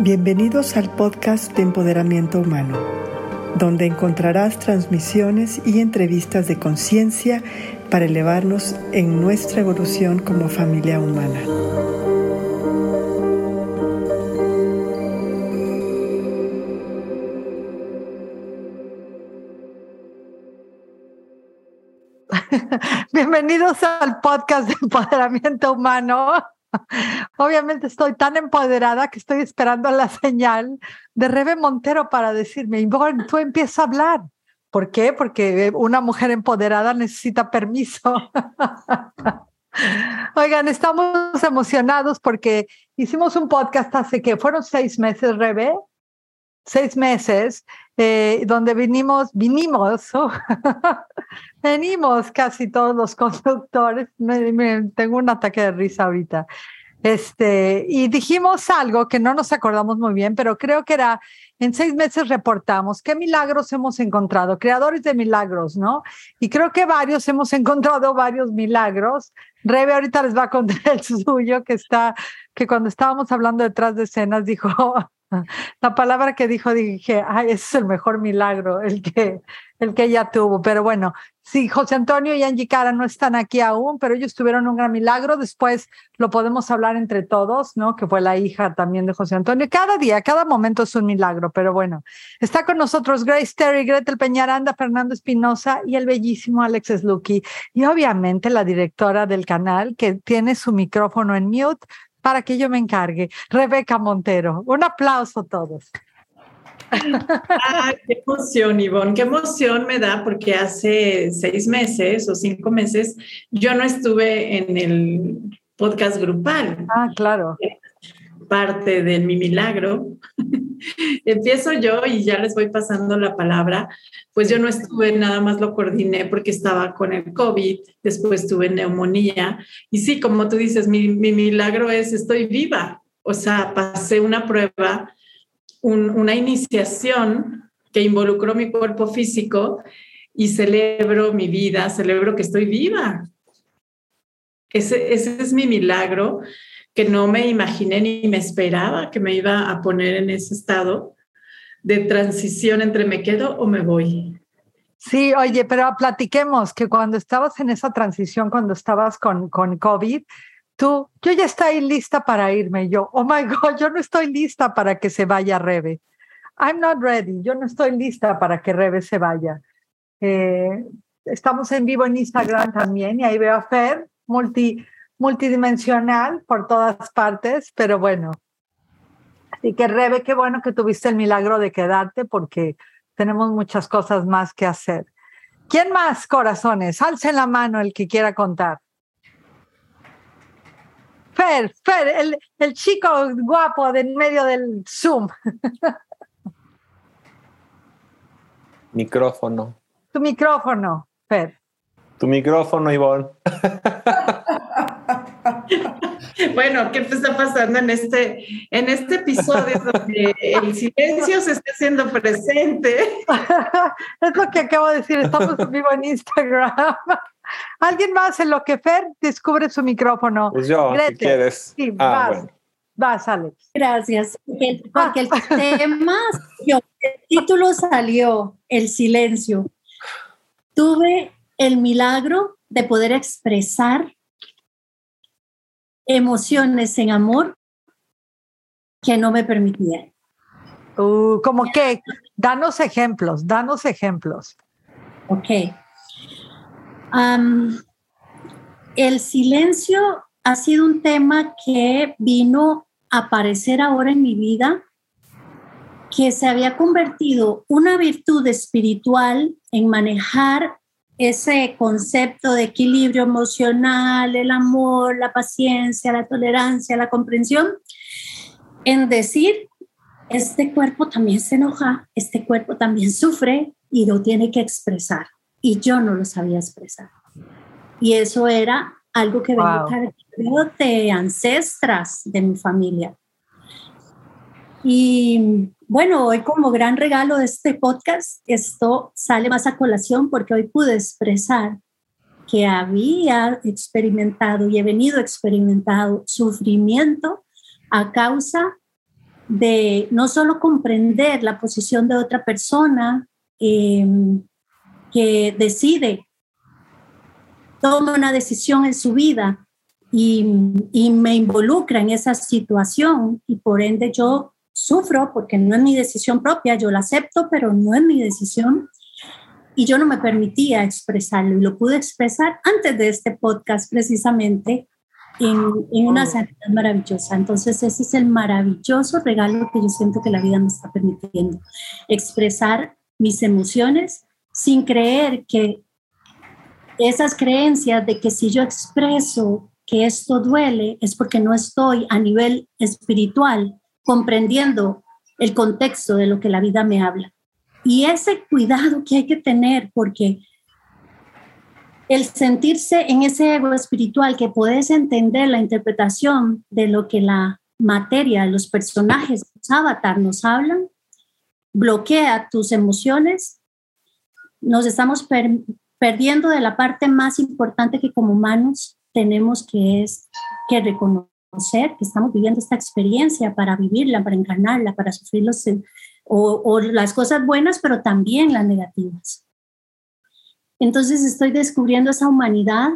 [0.00, 2.78] Bienvenidos al podcast de Empoderamiento Humano,
[3.56, 7.42] donde encontrarás transmisiones y entrevistas de conciencia
[7.90, 11.40] para elevarnos en nuestra evolución como familia humana.
[23.12, 26.34] Bienvenidos al podcast de Empoderamiento Humano.
[27.38, 30.78] Obviamente estoy tan empoderada que estoy esperando la señal
[31.14, 34.20] de Rebe Montero para decirme, Ivonne, tú empieza a hablar.
[34.70, 35.12] ¿Por qué?
[35.12, 38.12] Porque una mujer empoderada necesita permiso.
[40.34, 45.72] Oigan, estamos emocionados porque hicimos un podcast hace que fueron seis meses, Rebe,
[46.68, 47.64] seis meses,
[47.96, 50.30] eh, donde vinimos, vinimos, oh,
[51.62, 54.08] venimos casi todos los conductores.
[54.94, 56.46] tengo un ataque de risa ahorita.
[57.02, 61.20] Este, y dijimos algo que no nos acordamos muy bien, pero creo que era,
[61.60, 66.02] en seis meses reportamos qué milagros hemos encontrado, creadores de milagros, ¿no?
[66.40, 69.32] Y creo que varios hemos encontrado varios milagros.
[69.62, 72.14] Rebe ahorita les va a contar el suyo, que está,
[72.52, 74.68] que cuando estábamos hablando detrás de escenas dijo,
[75.80, 79.40] la palabra que dijo, dije, ay, es el mejor milagro, el que,
[79.78, 80.62] el que ella tuvo.
[80.62, 81.12] Pero bueno,
[81.42, 84.90] sí, José Antonio y Angie Cara no están aquí aún, pero ellos tuvieron un gran
[84.90, 85.36] milagro.
[85.36, 87.94] Después lo podemos hablar entre todos, ¿no?
[87.94, 89.66] Que fue la hija también de José Antonio.
[89.70, 92.02] Cada día, cada momento es un milagro, pero bueno,
[92.40, 97.42] está con nosotros Grace Terry, Gretel Peñaranda, Fernando Espinosa y el bellísimo Alex Slucky.
[97.74, 101.86] Y obviamente la directora del canal que tiene su micrófono en mute
[102.28, 103.30] para que yo me encargue.
[103.48, 104.62] Rebeca Montero.
[104.66, 105.90] Un aplauso a todos.
[108.06, 113.16] qué emoción, Ivonne, qué emoción me da porque hace seis meses o cinco meses
[113.50, 115.38] yo no estuve en el
[115.76, 116.86] podcast grupal.
[116.94, 117.56] Ah, claro
[118.48, 120.16] parte de mi milagro.
[121.24, 123.88] Empiezo yo y ya les voy pasando la palabra.
[124.32, 128.70] Pues yo no estuve, nada más lo coordiné porque estaba con el COVID, después tuve
[128.70, 129.58] neumonía.
[129.90, 133.02] Y sí, como tú dices, mi, milagro es estoy viva.
[133.22, 135.14] O sea, pasé una prueba,
[135.82, 139.82] una iniciación que involucró mi cuerpo físico
[140.34, 143.28] y celebro mi vida, celebro que estoy viva.
[144.70, 146.42] Ese, ese es mi milagro
[146.98, 151.14] que no me imaginé ni me esperaba que me iba a poner en ese estado
[151.84, 154.36] de transición entre me quedo o me voy.
[154.96, 160.24] Sí, oye, pero platiquemos que cuando estabas en esa transición, cuando estabas con, con COVID,
[160.74, 162.88] tú, yo ya estoy lista para irme.
[162.88, 166.00] Yo, oh my God, yo no estoy lista para que se vaya Rebe.
[166.58, 167.40] I'm not ready.
[167.42, 169.60] Yo no estoy lista para que Rebe se vaya.
[170.20, 170.84] Eh,
[171.24, 174.84] estamos en vivo en Instagram también y ahí veo a Fer, multi,
[175.18, 178.30] multidimensional por todas partes, pero bueno.
[179.50, 182.76] Así que Rebe, qué bueno que tuviste el milagro de quedarte porque
[183.14, 185.06] tenemos muchas cosas más que hacer.
[185.68, 187.02] ¿Quién más, corazones?
[187.02, 188.78] Alcen la mano el que quiera contar.
[191.32, 195.28] Fer, Fer, el, el chico guapo de en medio del Zoom.
[198.92, 199.74] Micrófono.
[200.12, 201.60] Tu micrófono, Fer.
[202.18, 203.28] Tu micrófono, Ivonne.
[206.54, 212.08] Bueno, ¿qué está pasando en este, en este episodio donde el silencio se está haciendo
[212.10, 212.96] presente?
[214.20, 216.72] es lo que acabo de decir, estamos en vivo en Instagram.
[217.80, 220.50] ¿Alguien más en lo que Fer descubre su micrófono?
[220.52, 221.72] Pues yo, si quieres.
[221.76, 222.46] Sí, ah, vas,
[222.94, 223.70] vas, Alex.
[223.72, 226.18] Gracias, porque, el tema,
[226.66, 226.82] el
[227.28, 229.66] título salió, el silencio.
[230.74, 234.14] Tuve el milagro de poder expresar
[236.08, 237.56] emociones en amor
[239.02, 240.12] que no me permitían.
[240.96, 242.02] Uh, como que,
[242.36, 244.56] danos ejemplos, danos ejemplos.
[245.28, 245.50] Ok.
[248.96, 254.82] el silencio ha sido un tema que vino a aparecer ahora en mi vida,
[256.10, 260.77] que se había convertido una virtud espiritual en manejar
[261.18, 267.66] ese concepto de equilibrio emocional, el amor, la paciencia, la tolerancia, la comprensión,
[268.84, 269.68] en decir,
[270.30, 275.26] este cuerpo también se enoja, este cuerpo también sufre y lo tiene que expresar.
[275.60, 277.10] Y yo no lo sabía expresar.
[278.00, 283.16] Y eso era algo que venía de ancestras de mi familia.
[284.84, 290.52] Y bueno, hoy como gran regalo de este podcast, esto sale más a colación porque
[290.52, 291.78] hoy pude expresar
[292.46, 297.44] que había experimentado y he venido experimentando sufrimiento
[297.90, 298.76] a causa
[299.48, 303.26] de no solo comprender la posición de otra persona
[303.58, 304.42] em,
[305.10, 306.28] que decide,
[307.80, 309.66] toma una decisión en su vida
[310.12, 310.44] y,
[310.92, 315.96] y me involucra en esa situación y por ende yo sufro porque no es mi
[315.96, 318.88] decisión propia, yo la acepto, pero no es mi decisión.
[319.74, 324.88] Y yo no me permitía expresarlo y lo pude expresar antes de este podcast precisamente
[325.40, 325.58] en,
[325.92, 327.36] en una sanidad maravillosa.
[327.36, 331.60] Entonces ese es el maravilloso regalo que yo siento que la vida me está permitiendo.
[332.08, 335.82] Expresar mis emociones sin creer que
[336.98, 342.18] esas creencias de que si yo expreso que esto duele es porque no estoy a
[342.18, 345.04] nivel espiritual comprendiendo
[345.36, 347.34] el contexto de lo que la vida me habla.
[347.84, 350.38] Y ese cuidado que hay que tener, porque
[352.08, 357.60] el sentirse en ese ego espiritual que puedes entender la interpretación de lo que la
[357.78, 360.88] materia, los personajes, los avatar nos hablan,
[361.74, 363.60] bloquea tus emociones,
[364.62, 365.28] nos estamos
[365.98, 370.30] perdiendo de la parte más importante que como humanos tenemos que es
[370.70, 375.64] que reconocer que estamos viviendo esta experiencia para vivirla, para encarnarla, para sufrir los,
[376.24, 379.44] o las cosas buenas, pero también las negativas.
[380.78, 382.90] Entonces estoy descubriendo esa humanidad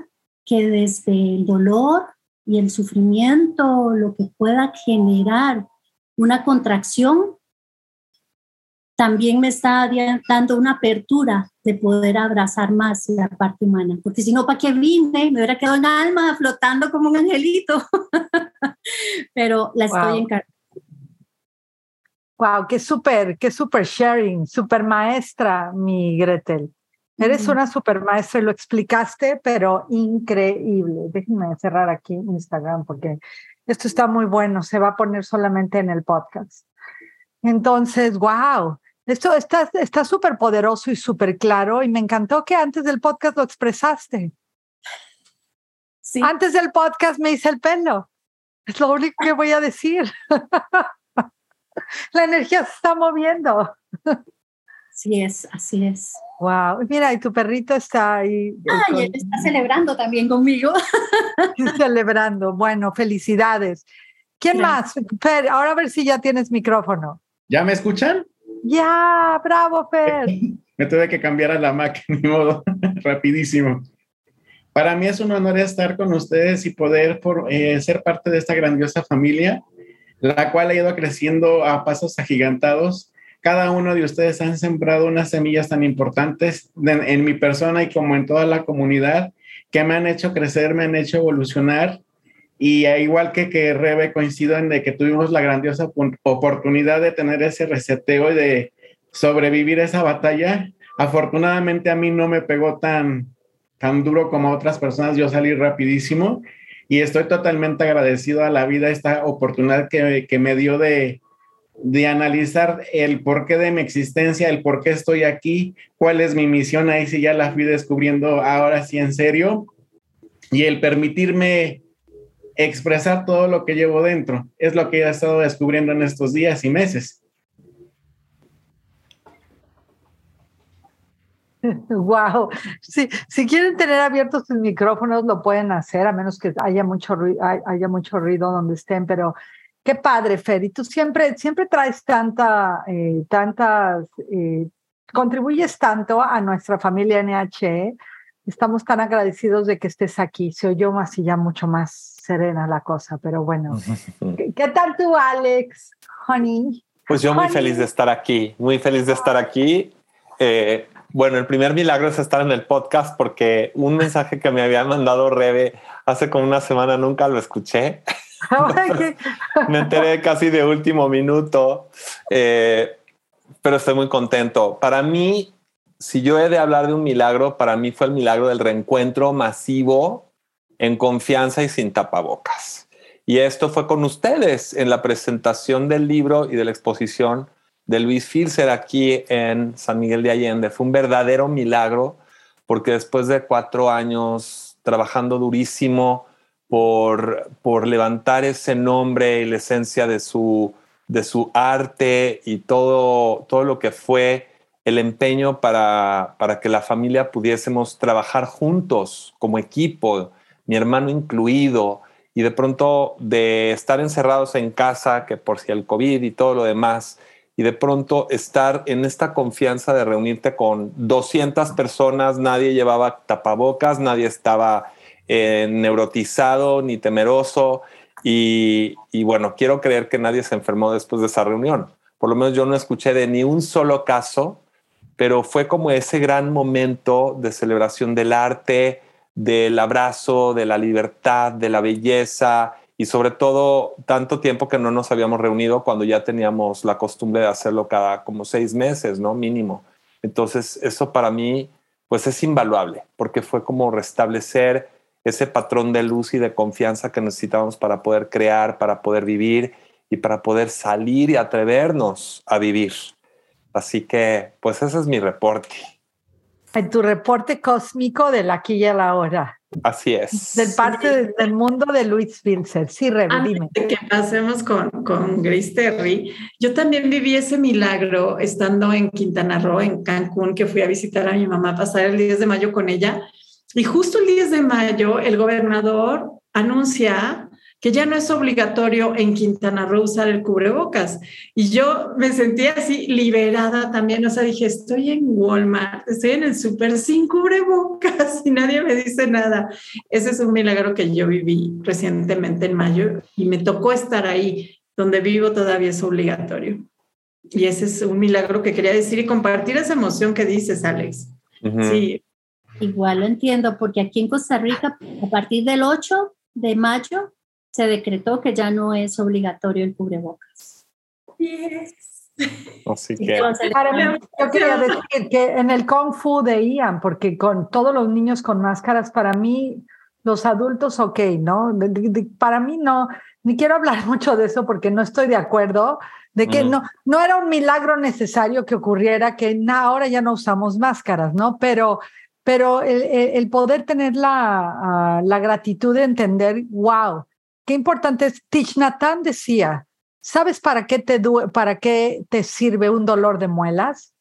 [0.44, 2.06] que desde el dolor
[2.44, 5.68] y el sufrimiento, lo que pueda generar
[6.16, 7.36] una contracción,
[9.02, 9.90] también me está
[10.28, 14.72] dando una apertura de poder abrazar más la parte humana, porque si no, ¿para qué
[14.72, 15.28] vine?
[15.32, 17.82] Me hubiera quedado en alma flotando como un angelito,
[19.34, 20.54] pero la estoy encargando.
[22.38, 26.72] Wow, qué súper, qué súper sharing, súper maestra, mi Gretel.
[27.18, 31.08] Eres una super maestra y lo explicaste, pero increíble.
[31.12, 33.18] Déjenme cerrar aquí Instagram porque
[33.66, 34.62] esto está muy bueno.
[34.62, 36.68] Se va a poner solamente en el podcast.
[37.42, 43.00] Entonces, wow, esto está súper poderoso y súper claro y me encantó que antes del
[43.00, 44.32] podcast lo expresaste.
[46.00, 46.20] Sí.
[46.22, 48.10] Antes del podcast me hice el pelo.
[48.66, 50.04] Es lo único que voy a decir.
[52.12, 53.74] La energía se está moviendo.
[54.92, 56.12] Así es, así es.
[56.38, 58.54] Wow, mira, y tu perrito está ahí.
[58.70, 60.72] Ah, él está celebrando también conmigo.
[61.76, 62.52] celebrando.
[62.52, 63.86] Bueno, felicidades.
[64.38, 64.94] ¿Quién más?
[65.20, 67.22] Fer, ahora a ver si ya tienes micrófono.
[67.48, 68.26] ¿Ya me escuchan?
[68.62, 70.26] Ya, bravo, Fer.
[70.78, 72.62] Me tuve que cambiar a la Mac, ni modo,
[73.02, 73.82] rapidísimo.
[74.72, 77.20] Para mí es un honor estar con ustedes y poder
[77.50, 79.62] eh, ser parte de esta grandiosa familia,
[80.20, 83.12] la cual ha ido creciendo a pasos agigantados.
[83.42, 88.16] Cada uno de ustedes han sembrado unas semillas tan importantes en mi persona y como
[88.16, 89.32] en toda la comunidad
[89.70, 92.00] que me han hecho crecer, me han hecho evolucionar
[92.64, 95.90] y igual que que Rebe coincido en de que tuvimos la grandiosa
[96.22, 98.72] oportunidad de tener ese reseteo y de
[99.10, 100.70] sobrevivir esa batalla.
[100.96, 103.34] Afortunadamente a mí no me pegó tan,
[103.78, 106.44] tan duro como a otras personas, yo salí rapidísimo
[106.88, 111.20] y estoy totalmente agradecido a la vida esta oportunidad que, que me dio de,
[111.82, 116.46] de analizar el porqué de mi existencia, el por qué estoy aquí, cuál es mi
[116.46, 119.66] misión, ahí sí ya la fui descubriendo ahora sí en serio,
[120.52, 121.81] y el permitirme
[122.64, 124.46] expresar todo lo que llevo dentro.
[124.58, 127.22] Es lo que he estado descubriendo en estos días y meses.
[131.88, 132.50] Wow.
[132.80, 137.14] Sí, si quieren tener abiertos sus micrófonos, lo pueden hacer, a menos que haya mucho,
[137.14, 139.34] ruido, haya mucho ruido donde estén, pero
[139.84, 140.64] qué padre, Fer.
[140.64, 144.68] Y tú siempre, siempre traes tanta, eh, tantas, eh,
[145.12, 147.94] contribuyes tanto a nuestra familia NH.
[148.46, 150.52] Estamos tan agradecidos de que estés aquí.
[150.52, 153.76] Se oyó más y ya mucho más serena la cosa, pero bueno.
[154.54, 155.90] ¿Qué, tal tú, Alex,
[156.28, 156.84] honey?
[157.08, 159.92] Pues yo muy feliz de estar aquí, muy feliz de estar aquí.
[160.38, 164.62] Eh, bueno, el primer milagro es estar en el podcast porque un mensaje que me
[164.62, 165.74] había mandado Rebe
[166.06, 168.04] hace como una semana nunca lo escuché.
[169.68, 171.90] me enteré casi de último minuto,
[172.30, 172.98] eh,
[173.62, 174.78] pero estoy muy contento.
[174.80, 175.52] Para mí,
[175.98, 179.32] si yo he de hablar de un milagro, para mí fue el milagro del reencuentro
[179.32, 180.31] masivo
[180.82, 182.88] en confianza y sin tapabocas.
[183.24, 187.48] Y esto fue con ustedes en la presentación del libro y de la exposición
[187.86, 190.70] de Luis Filser aquí en San Miguel de Allende.
[190.70, 192.16] Fue un verdadero milagro
[192.66, 196.26] porque después de cuatro años trabajando durísimo
[196.68, 200.74] por, por levantar ese nombre y la esencia de su,
[201.06, 204.48] de su arte y todo, todo lo que fue
[204.84, 210.32] el empeño para, para que la familia pudiésemos trabajar juntos como equipo
[210.66, 212.02] mi hermano incluido,
[212.34, 216.54] y de pronto de estar encerrados en casa, que por si el COVID y todo
[216.54, 217.18] lo demás,
[217.56, 223.98] y de pronto estar en esta confianza de reunirte con 200 personas, nadie llevaba tapabocas,
[223.98, 224.92] nadie estaba
[225.28, 227.82] eh, neurotizado ni temeroso.
[228.24, 231.88] Y, y, bueno, quiero creer que nadie se enfermó después de esa reunión.
[232.16, 234.60] Por lo menos yo no escuché de ni un solo caso,
[235.16, 239.02] pero fue como ese gran momento de celebración del arte,
[239.34, 244.90] del abrazo, de la libertad, de la belleza y sobre todo tanto tiempo que no
[244.90, 249.34] nos habíamos reunido cuando ya teníamos la costumbre de hacerlo cada como seis meses, ¿no?
[249.34, 249.84] Mínimo.
[250.22, 251.70] Entonces eso para mí
[252.08, 254.90] pues es invaluable porque fue como restablecer
[255.24, 259.72] ese patrón de luz y de confianza que necesitábamos para poder crear, para poder vivir
[260.10, 262.92] y para poder salir y atrevernos a vivir.
[263.72, 265.74] Así que pues ese es mi reporte
[266.74, 269.58] en tu reporte cósmico del aquí y a la hora.
[269.82, 270.54] Así es.
[270.54, 272.90] Del parte del mundo de Luis Vilser.
[272.90, 273.68] Sí, Rebe, dime.
[273.72, 279.80] que pasemos con, con Grace Terry, yo también viví ese milagro estando en Quintana Roo,
[279.80, 282.72] en Cancún, que fui a visitar a mi mamá, a pasar el 10 de mayo
[282.72, 283.22] con ella.
[283.74, 287.48] Y justo el 10 de mayo, el gobernador anuncia
[287.82, 291.18] que ya no es obligatorio en Quintana Roo usar el cubrebocas.
[291.52, 296.44] Y yo me sentía así liberada también, o sea, dije, estoy en Walmart, estoy en
[296.44, 299.68] el súper sin cubrebocas y nadie me dice nada.
[300.08, 304.78] Ese es un milagro que yo viví recientemente en mayo y me tocó estar ahí,
[304.96, 306.86] donde vivo todavía es obligatorio.
[307.50, 311.28] Y ese es un milagro que quería decir y compartir esa emoción que dices, Alex.
[311.90, 312.22] Sí.
[312.78, 317.32] Igual lo entiendo, porque aquí en Costa Rica, a partir del 8 de mayo,
[317.72, 320.86] se decretó que ya no es obligatorio el cubrebocas.
[322.86, 323.38] Así que...
[323.38, 328.42] yo quería decir que en el Kung Fu de Ian, porque con todos los niños
[328.42, 329.84] con máscaras, para mí,
[330.22, 331.76] los adultos, ok, ¿no?
[332.38, 333.08] Para mí no,
[333.42, 335.98] ni quiero hablar mucho de eso porque no estoy de acuerdo,
[336.34, 340.78] de que no, no era un milagro necesario que ocurriera, que ahora ya no usamos
[340.78, 341.58] máscaras, ¿no?
[341.58, 342.00] Pero,
[342.42, 347.26] pero el, el poder tener la, uh, la gratitud de entender, wow,
[347.64, 348.42] qué importante es.
[348.48, 349.86] Tichnatán decía,
[350.20, 351.20] ¿sabes para qué, te
[351.52, 354.14] para qué te sirve un dolor de muelas?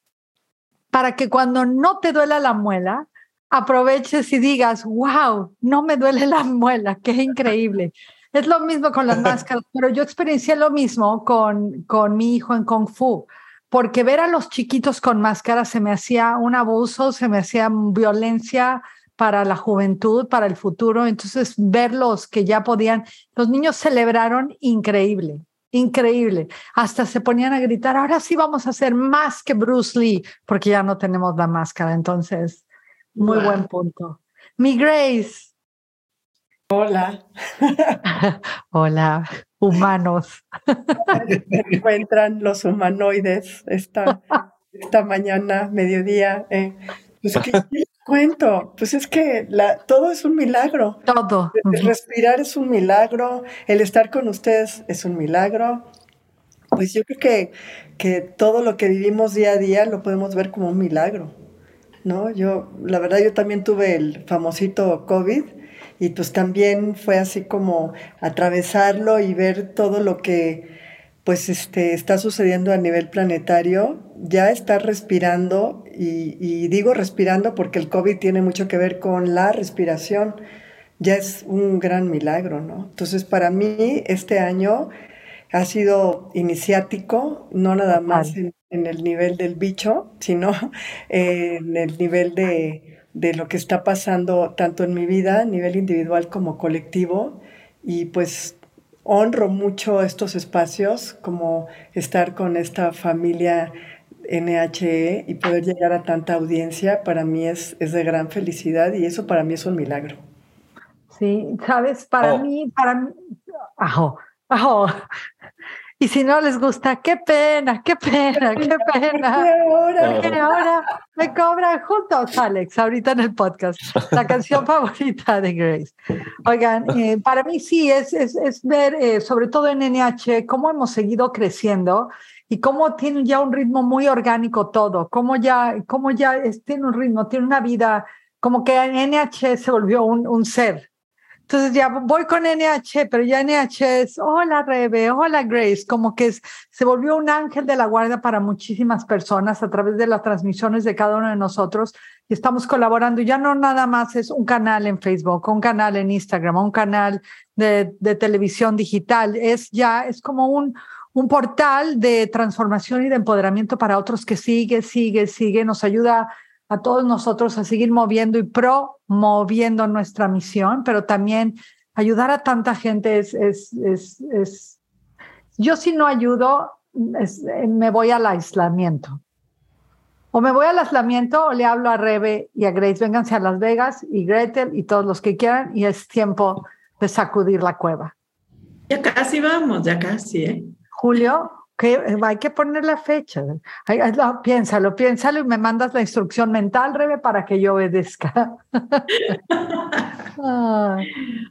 [0.90, 3.08] Para que cuando no te duela la muela,
[3.50, 7.94] aproveches y digas, wow, no me duele la muela, qué increíble.
[8.34, 12.56] Es lo mismo con las máscaras, pero yo experiencié lo mismo con, con mi hijo
[12.56, 13.28] en Kung Fu,
[13.70, 17.70] porque ver a los chiquitos con máscaras se me hacía un abuso, se me hacía
[17.72, 18.82] violencia,
[19.22, 21.06] para la juventud, para el futuro.
[21.06, 26.48] Entonces, verlos que ya podían, los niños celebraron increíble, increíble.
[26.74, 30.72] Hasta se ponían a gritar, ahora sí vamos a hacer más que Bruce Lee, porque
[30.72, 31.94] ya no tenemos la máscara.
[31.94, 32.66] Entonces,
[33.14, 34.22] muy buen punto.
[34.58, 35.54] Mi Grace.
[36.72, 37.24] Hola.
[38.72, 40.44] Hola, humanos.
[41.28, 44.24] Se encuentran los humanoides esta,
[44.74, 46.48] esta mañana, mediodía.
[46.50, 46.76] Eh.
[47.22, 47.36] Pues,
[48.06, 48.74] cuento?
[48.78, 51.00] Pues es que la, todo es un milagro.
[51.06, 51.52] Todo.
[51.72, 55.86] El respirar es un milagro, el estar con ustedes es un milagro.
[56.70, 57.52] Pues yo creo que,
[57.98, 61.36] que todo lo que vivimos día a día lo podemos ver como un milagro,
[62.06, 62.30] ¿no?
[62.30, 65.44] Yo, la verdad, yo también tuve el famosito COVID
[66.00, 70.80] y pues también fue así como atravesarlo y ver todo lo que
[71.24, 77.90] pues este, está sucediendo a nivel planetario, ya está respirando, y, digo respirando porque el
[77.90, 80.36] COVID tiene mucho que ver con la respiración,
[81.00, 82.88] ya es un gran milagro, ¿no?
[82.90, 84.90] Entonces, para mí, este año
[85.52, 90.52] ha sido iniciático, no nada más en, el nivel del bicho, sino
[91.10, 95.76] en el nivel de, de lo que está pasando tanto en mi vida, a nivel
[95.76, 97.42] individual como colectivo,
[97.84, 98.58] y pues
[99.04, 103.74] honro mucho estos espacios, como estar con esta familia
[104.32, 109.06] NHE y poder llegar a tanta audiencia, para mí es, es de gran felicidad y
[109.06, 110.16] eso para mí es un milagro.
[111.20, 112.40] Sí, sabes, para oh.
[112.40, 113.10] mí, para mí,
[113.78, 114.18] ajo,
[114.50, 114.88] ajo.
[116.02, 119.46] Y si no les gusta, qué pena, qué pena, qué pena.
[120.20, 120.84] Porque ahora
[121.16, 123.80] me cobran juntos, Alex, ahorita en el podcast,
[124.12, 125.94] la canción favorita de Grace.
[126.48, 130.72] Oigan, eh, para mí sí, es, es, es ver, eh, sobre todo en NH, cómo
[130.72, 132.10] hemos seguido creciendo
[132.52, 136.94] y cómo tiene ya un ritmo muy orgánico todo, cómo ya, cómo ya tiene un
[136.94, 138.06] ritmo, tiene una vida,
[138.42, 140.92] como que NH se volvió un, un ser,
[141.40, 146.34] entonces ya voy con NH, pero ya NH es, hola Rebe, hola Grace, como que
[146.34, 150.84] se volvió un ángel de la guardia para muchísimas personas a través de las transmisiones
[150.84, 151.94] de cada uno de nosotros.
[152.30, 153.22] y estamos colaborando.
[153.22, 157.22] Ya no nada más es un canal en Facebook, un canal en Instagram, un canal
[157.56, 159.36] de televisión digital.
[159.36, 160.74] Es ya, es como un,
[161.14, 166.34] un portal de transformación y de empoderamiento para otros que sigue, sigue, sigue, nos ayuda
[166.70, 171.56] a todos nosotros a seguir moviendo y promoviendo nuestra misión, pero también
[171.94, 174.80] ayudar a tanta gente es, es, es, es
[175.58, 179.22] yo si no ayudo, me voy al aislamiento.
[180.32, 183.40] O me voy al aislamiento o le hablo a Rebe y a Grace, vénganse a
[183.40, 186.66] Las Vegas y Gretel y todos los que quieran y es tiempo
[187.02, 188.16] de sacudir la cueva.
[188.88, 190.64] Ya casi vamos, ya casi, ¿eh?
[191.02, 193.42] Julio, que eh, hay que poner la fecha.
[194.44, 198.56] piénsalo, piénsalo y me mandas la instrucción mental, Rebe, para que yo obedezca.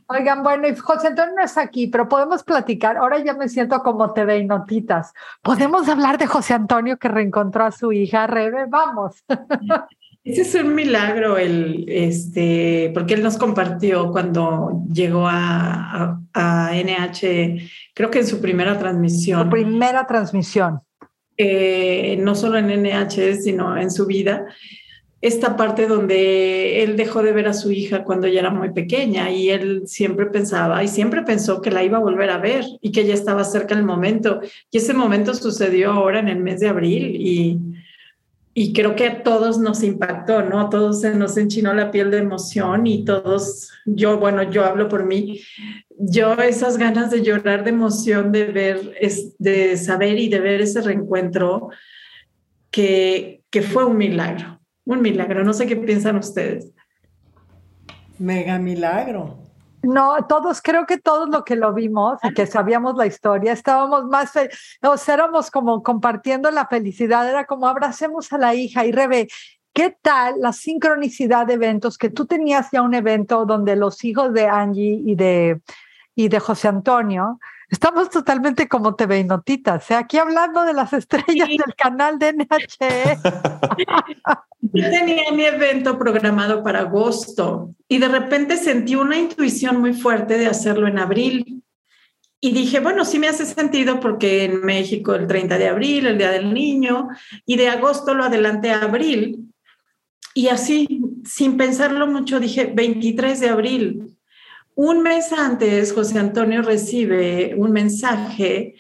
[0.07, 2.97] Oigan, bueno, y José Antonio no está aquí, pero podemos platicar.
[2.97, 5.13] Ahora ya me siento como TV y notitas.
[5.43, 8.67] ¿Podemos hablar de José Antonio que reencontró a su hija, Rebe?
[8.69, 9.25] Vamos.
[10.23, 17.69] Ese es un milagro, el, este, porque él nos compartió cuando llegó a, a, NH,
[17.95, 19.45] creo que en su primera transmisión.
[19.45, 20.81] Su primera transmisión.
[21.39, 24.45] Eh, no solo en NH, sino en su vida.
[25.23, 29.31] Esta parte donde él dejó de ver a su hija cuando ella era muy pequeña
[29.31, 32.93] y él siempre pensaba y siempre pensó que la iba a volver a ver y
[32.93, 34.41] que ya estaba cerca el momento.
[34.71, 37.59] Y ese momento sucedió ahora en el mes de abril y
[38.53, 40.61] y creo que a todos nos impactó, ¿no?
[40.61, 44.89] A todos se nos enchinó la piel de emoción y todos, yo, bueno, yo hablo
[44.89, 45.41] por mí,
[45.99, 48.95] yo esas ganas de llorar de emoción, de ver,
[49.39, 51.69] de saber y de ver ese reencuentro,
[52.71, 55.45] que, que fue un milagro, un milagro.
[55.45, 56.71] No sé qué piensan ustedes.
[58.19, 59.50] Mega milagro.
[59.83, 64.05] No, todos, creo que todos lo que lo vimos y que sabíamos la historia, estábamos
[64.05, 69.29] más, sea, éramos como compartiendo la felicidad, era como abracemos a la hija y Rebe,
[69.73, 74.35] ¿qué tal la sincronicidad de eventos que tú tenías ya un evento donde los hijos
[74.35, 75.61] de Angie y de,
[76.15, 77.39] y de José Antonio,
[77.71, 79.95] estamos totalmente como TV y Notitas, ¿eh?
[79.95, 83.19] aquí hablando de las estrellas del canal de NH.
[84.61, 90.37] Yo tenía mi evento programado para agosto y de repente sentí una intuición muy fuerte
[90.37, 91.63] de hacerlo en abril.
[92.43, 96.19] Y dije, bueno, sí me hace sentido porque en México el 30 de abril, el
[96.19, 97.09] Día del Niño,
[97.45, 99.51] y de agosto lo adelanté a abril.
[100.35, 104.17] Y así, sin pensarlo mucho, dije 23 de abril.
[104.75, 108.75] Un mes antes, José Antonio recibe un mensaje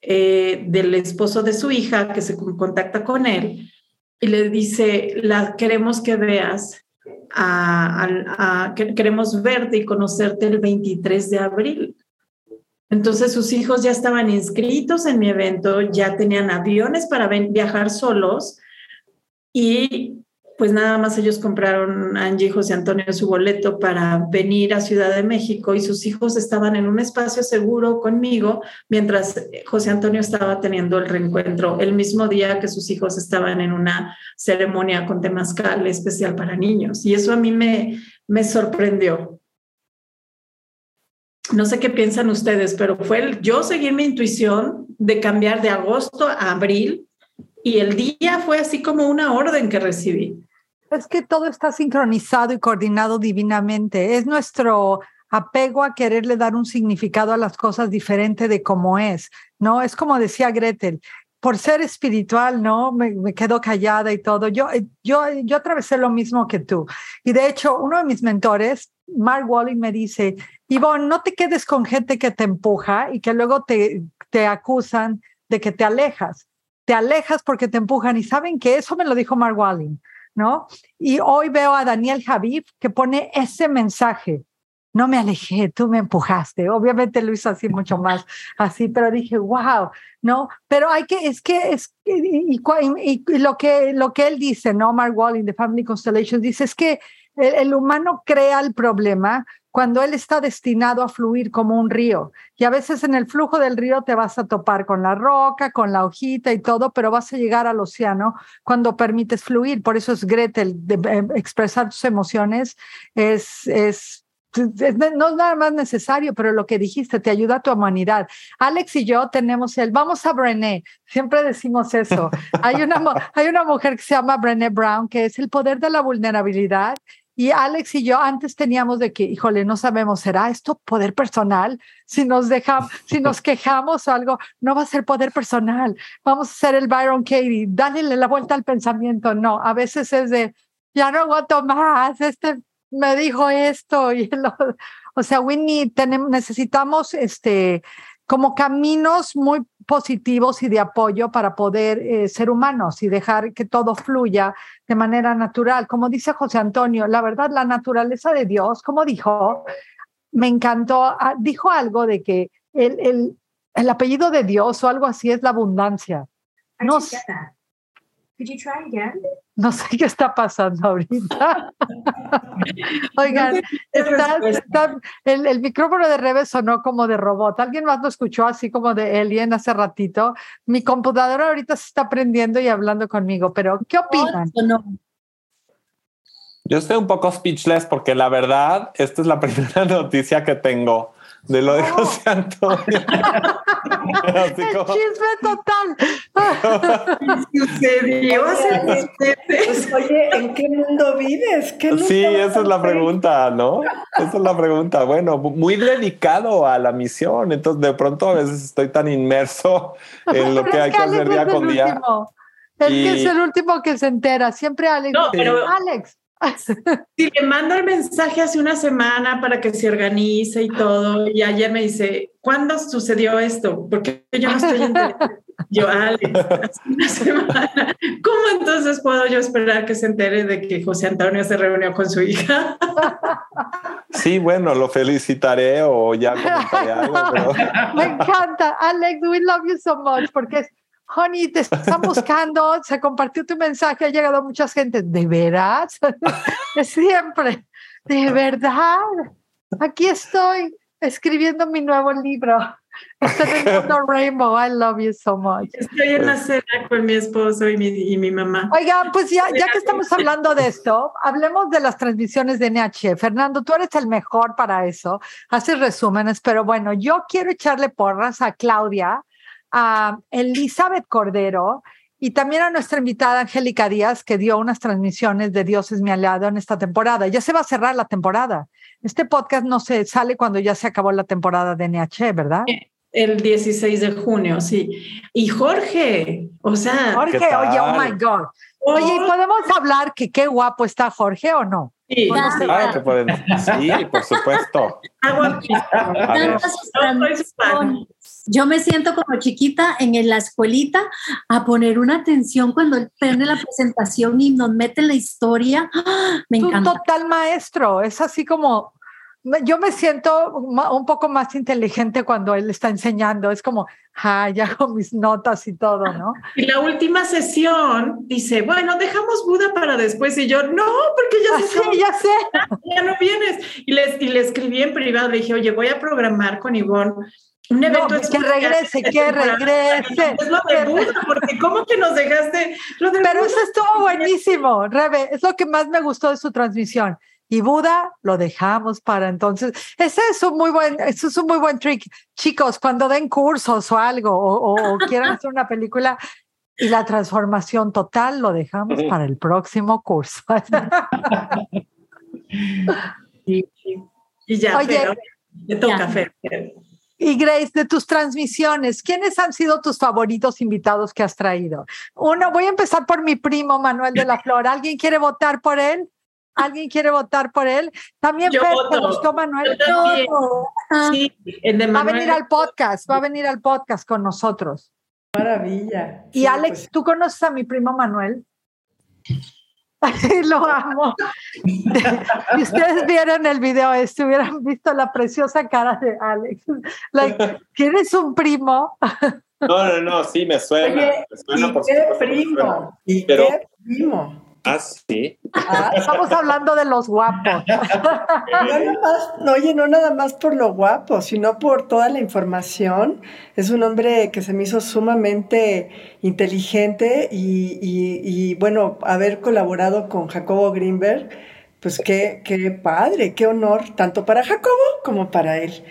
[0.00, 3.70] eh, del esposo de su hija que se contacta con él
[4.20, 6.84] y le dice, la, queremos que veas,
[7.32, 11.96] a, queremos verte y conocerte el 23 de abril.
[12.90, 18.58] Entonces sus hijos ya estaban inscritos en mi evento, ya tenían aviones para viajar solos
[19.52, 20.16] y
[20.60, 25.16] pues nada más ellos compraron a Angie José Antonio su boleto para venir a Ciudad
[25.16, 30.60] de México y sus hijos estaban en un espacio seguro conmigo mientras José Antonio estaba
[30.60, 35.86] teniendo el reencuentro el mismo día que sus hijos estaban en una ceremonia con temazcal
[35.86, 37.06] especial para niños.
[37.06, 39.40] Y eso a mí me, me sorprendió.
[41.54, 45.70] No sé qué piensan ustedes, pero fue el, yo seguí mi intuición de cambiar de
[45.70, 47.08] agosto a abril
[47.64, 50.36] y el día fue así como una orden que recibí.
[50.90, 54.16] Es que todo está sincronizado y coordinado divinamente.
[54.16, 55.00] Es nuestro
[55.30, 59.80] apego a quererle dar un significado a las cosas diferente de cómo es, ¿no?
[59.80, 61.00] Es como decía Gretel,
[61.38, 62.92] por ser espiritual, ¿no?
[62.92, 64.48] Me, quedo callada y todo.
[64.48, 64.66] Yo,
[65.02, 66.86] yo, yo atravesé lo mismo que tú.
[67.24, 70.36] Y de hecho, uno de mis mentores, Mark Walling, me dice,
[70.68, 75.22] Ivonne, no te quedes con gente que te empuja y que luego te, te acusan
[75.48, 76.46] de que te alejas.
[76.84, 78.16] Te alejas porque te empujan.
[78.16, 79.98] Y saben que eso me lo dijo Mark Walling.
[80.34, 80.66] ¿No?
[80.98, 84.44] Y hoy veo a Daniel Javif que pone ese mensaje.
[84.92, 86.68] No me alejé, tú me empujaste.
[86.68, 88.26] Obviamente lo hizo así mucho más
[88.58, 89.90] así, pero dije, wow,
[90.20, 90.48] ¿no?
[90.66, 92.60] Pero hay que, es que, es, y,
[93.38, 94.92] lo, que, lo que él dice, ¿no?
[94.92, 96.98] Mark Walling de Family Constellations dice, es que
[97.36, 102.32] el humano crea el problema cuando él está destinado a fluir como un río.
[102.56, 105.70] Y a veces en el flujo del río te vas a topar con la roca,
[105.70, 109.82] con la hojita y todo, pero vas a llegar al océano cuando permites fluir.
[109.82, 112.76] Por eso es Gretel, de, eh, expresar tus emociones
[113.14, 114.24] es, es
[114.56, 118.28] no es nada más necesario, pero lo que dijiste te ayuda a tu humanidad.
[118.58, 122.30] Alex y yo tenemos el, vamos a Brené, siempre decimos eso.
[122.62, 125.90] Hay una, hay una mujer que se llama Brené Brown, que es el poder de
[125.90, 126.96] la vulnerabilidad
[127.40, 131.80] y Alex y yo antes teníamos de que, híjole, no sabemos, ¿será esto poder personal?
[132.04, 135.96] Si nos dejamos, si nos quejamos o algo, no va a ser poder personal.
[136.22, 139.34] Vamos a ser el Byron Katie, dale la vuelta al pensamiento.
[139.34, 140.54] No, a veces es de,
[140.92, 144.54] ya no aguanto más, este me dijo esto y lo,
[145.14, 147.82] o sea, Winnie, tenemos, necesitamos este
[148.26, 153.64] como caminos muy positivos y de apoyo para poder eh, ser humanos y dejar que
[153.64, 154.54] todo fluya
[154.86, 155.88] de manera natural.
[155.88, 159.64] Como dice José Antonio, la verdad, la naturaleza de Dios, como dijo,
[160.30, 163.36] me encantó, ah, dijo algo de que el, el,
[163.74, 166.24] el apellido de Dios o algo así es la abundancia.
[166.78, 167.00] No,
[169.56, 171.72] no sé qué está pasando ahorita.
[173.18, 173.60] Oigan,
[173.92, 177.60] el, el, micrófono de Rebe sonó como de robot.
[177.60, 180.34] ¿Alguien más lo escuchó así como de Alien hace ratito?
[180.66, 184.50] Mi computadora ahorita se está prendiendo y hablando conmigo, pero ¿qué opinan?
[186.64, 191.12] Yo estoy un poco speechless porque la verdad, esta es la primera noticia que tengo
[191.44, 193.00] de lo de José Antonio.
[194.34, 194.94] Así como...
[194.94, 195.96] chisme total.
[197.52, 198.44] sucedió?
[199.46, 201.72] Pues, oye, ¿en qué mundo vives?
[201.74, 203.82] ¿Qué sí, esa es la pregunta, ¿no?
[204.16, 205.04] Esa es la pregunta.
[205.04, 207.52] Bueno, muy dedicado a la misión.
[207.52, 209.94] Entonces, de pronto a veces estoy tan inmerso
[210.26, 212.00] en lo que hay que, hacer día con día.
[212.78, 214.52] Es que es el último que se entera.
[214.52, 215.12] Siempre Alex.
[215.12, 216.16] No, pero Alex,
[217.16, 221.28] Sí, le mando el mensaje hace una semana para que se organice y todo.
[221.28, 223.86] Y ayer me dice, ¿cuándo sucedió esto?
[223.90, 225.42] Porque yo no estoy enterando.
[225.68, 227.96] Yo, Alex, hace una semana.
[228.24, 232.08] ¿Cómo entonces puedo yo esperar que se entere de que José Antonio se reunió con
[232.08, 232.78] su hija?
[234.12, 237.54] Sí, bueno, lo felicitaré o ya comentaré algo.
[237.94, 238.76] Me encanta.
[238.80, 240.68] Alex, we love you so much porque es
[241.14, 245.02] honey, te están buscando, se compartió tu mensaje, ha llegado a mucha gente.
[245.02, 245.98] ¿De veras?
[246.82, 247.66] Siempre.
[248.04, 248.98] ¿De verdad?
[249.78, 252.58] Aquí estoy escribiendo mi nuevo libro.
[253.20, 254.56] Estoy en Rainbow.
[254.56, 255.70] I love you so much.
[255.72, 258.68] Estoy en la cena con mi esposo y mi, y mi mamá.
[258.72, 263.16] Oigan, pues ya, ya que estamos hablando de esto, hablemos de las transmisiones de NH.
[263.16, 265.20] Fernando, tú eres el mejor para eso.
[265.48, 269.22] Haces resúmenes, pero bueno, yo quiero echarle porras a Claudia
[269.72, 271.82] a Elizabeth Cordero
[272.18, 276.10] y también a nuestra invitada Angélica Díaz, que dio unas transmisiones de Dios es mi
[276.10, 277.26] aliado en esta temporada.
[277.28, 278.68] Ya se va a cerrar la temporada.
[279.02, 282.64] Este podcast no se sale cuando ya se acabó la temporada de NH, ¿verdad?
[283.10, 284.90] El 16 de junio, sí.
[285.32, 287.14] Y Jorge, o sea.
[287.14, 288.48] Jorge, oye, oh my God.
[288.80, 291.92] Oye, ¿podemos hablar que qué guapo está Jorge o no?
[292.08, 293.28] Sí, claro que pueden.
[293.58, 295.00] Sí, por supuesto.
[298.52, 301.08] Yo me siento como chiquita en la escuelita
[301.48, 305.88] a poner una atención cuando él prende la presentación y nos mete en la historia.
[305.94, 306.42] ¡Ah!
[306.48, 306.78] Me encanta.
[306.78, 308.92] Un total maestro, es así como
[309.62, 313.50] yo me siento un poco más inteligente cuando él está enseñando.
[313.50, 313.86] Es como,
[314.22, 316.34] ah, ya hago mis notas y todo, ¿no?
[316.56, 320.36] Y la última sesión dice, bueno, dejamos Buda para después.
[320.36, 320.84] Y yo, no,
[321.16, 321.98] porque ya ah, sé.
[321.98, 322.28] ya sé.
[322.94, 323.64] Ya no vienes.
[323.86, 327.14] Y le, y le escribí en privado, le dije, oye, voy a programar con Ivonne
[327.70, 330.36] un evento no, que regrese, que regrese.
[330.38, 332.76] Es lo de Buda, porque ¿cómo que nos dejaste?
[332.98, 337.16] Lo Pero eso estuvo buenísimo, Rebe, es lo que más me gustó de su transmisión.
[337.48, 339.72] Y Buda lo dejamos para entonces.
[339.96, 342.04] Ese es un muy buen, eso es un muy buen trick.
[342.36, 346.18] Chicos, cuando den cursos o algo, o, quieran hacer una película,
[346.76, 350.42] y la transformación total lo dejamos para el próximo curso.
[353.46, 353.64] y,
[354.46, 355.16] ya, Oye,
[355.80, 356.08] toca,
[357.22, 361.84] Y Grace, de tus transmisiones, ¿quiénes han sido tus favoritos invitados que has traído?
[362.14, 364.66] Uno, voy a empezar por mi primo Manuel de la Flor.
[364.66, 366.08] ¿Alguien quiere votar por él?
[366.54, 367.92] ¿Alguien quiere votar por él?
[368.20, 369.78] También Fer, ¿te gustó Manuel?
[371.12, 371.36] Sí,
[371.94, 374.90] va a venir al podcast, va a venir al podcast con nosotros.
[375.36, 376.24] Maravilla.
[376.32, 376.90] Y Alex, pues.
[376.90, 378.46] ¿tú conoces a mi primo Manuel?
[380.46, 381.14] Lo amo.
[381.64, 386.64] si ustedes vieran el video este, hubieran visto la preciosa cara de Alex.
[387.74, 388.96] ¿Tienes un primo?
[389.60, 391.12] no, no, no, sí, me suena.
[391.30, 392.98] me suena ¿y qué primo?
[393.04, 394.39] ¿Y qué primo?
[394.64, 395.38] Ah, sí.
[395.54, 397.64] Ah, estamos hablando de los guapos.
[399.40, 403.22] no, oye, no nada más por lo guapo, sino por toda la información.
[403.56, 410.72] Es un hombre que se me hizo sumamente inteligente y, bueno, haber colaborado con Jacobo
[410.72, 411.30] Greenberg,
[411.80, 415.84] pues qué, qué padre, qué honor, tanto para Jacobo como para él.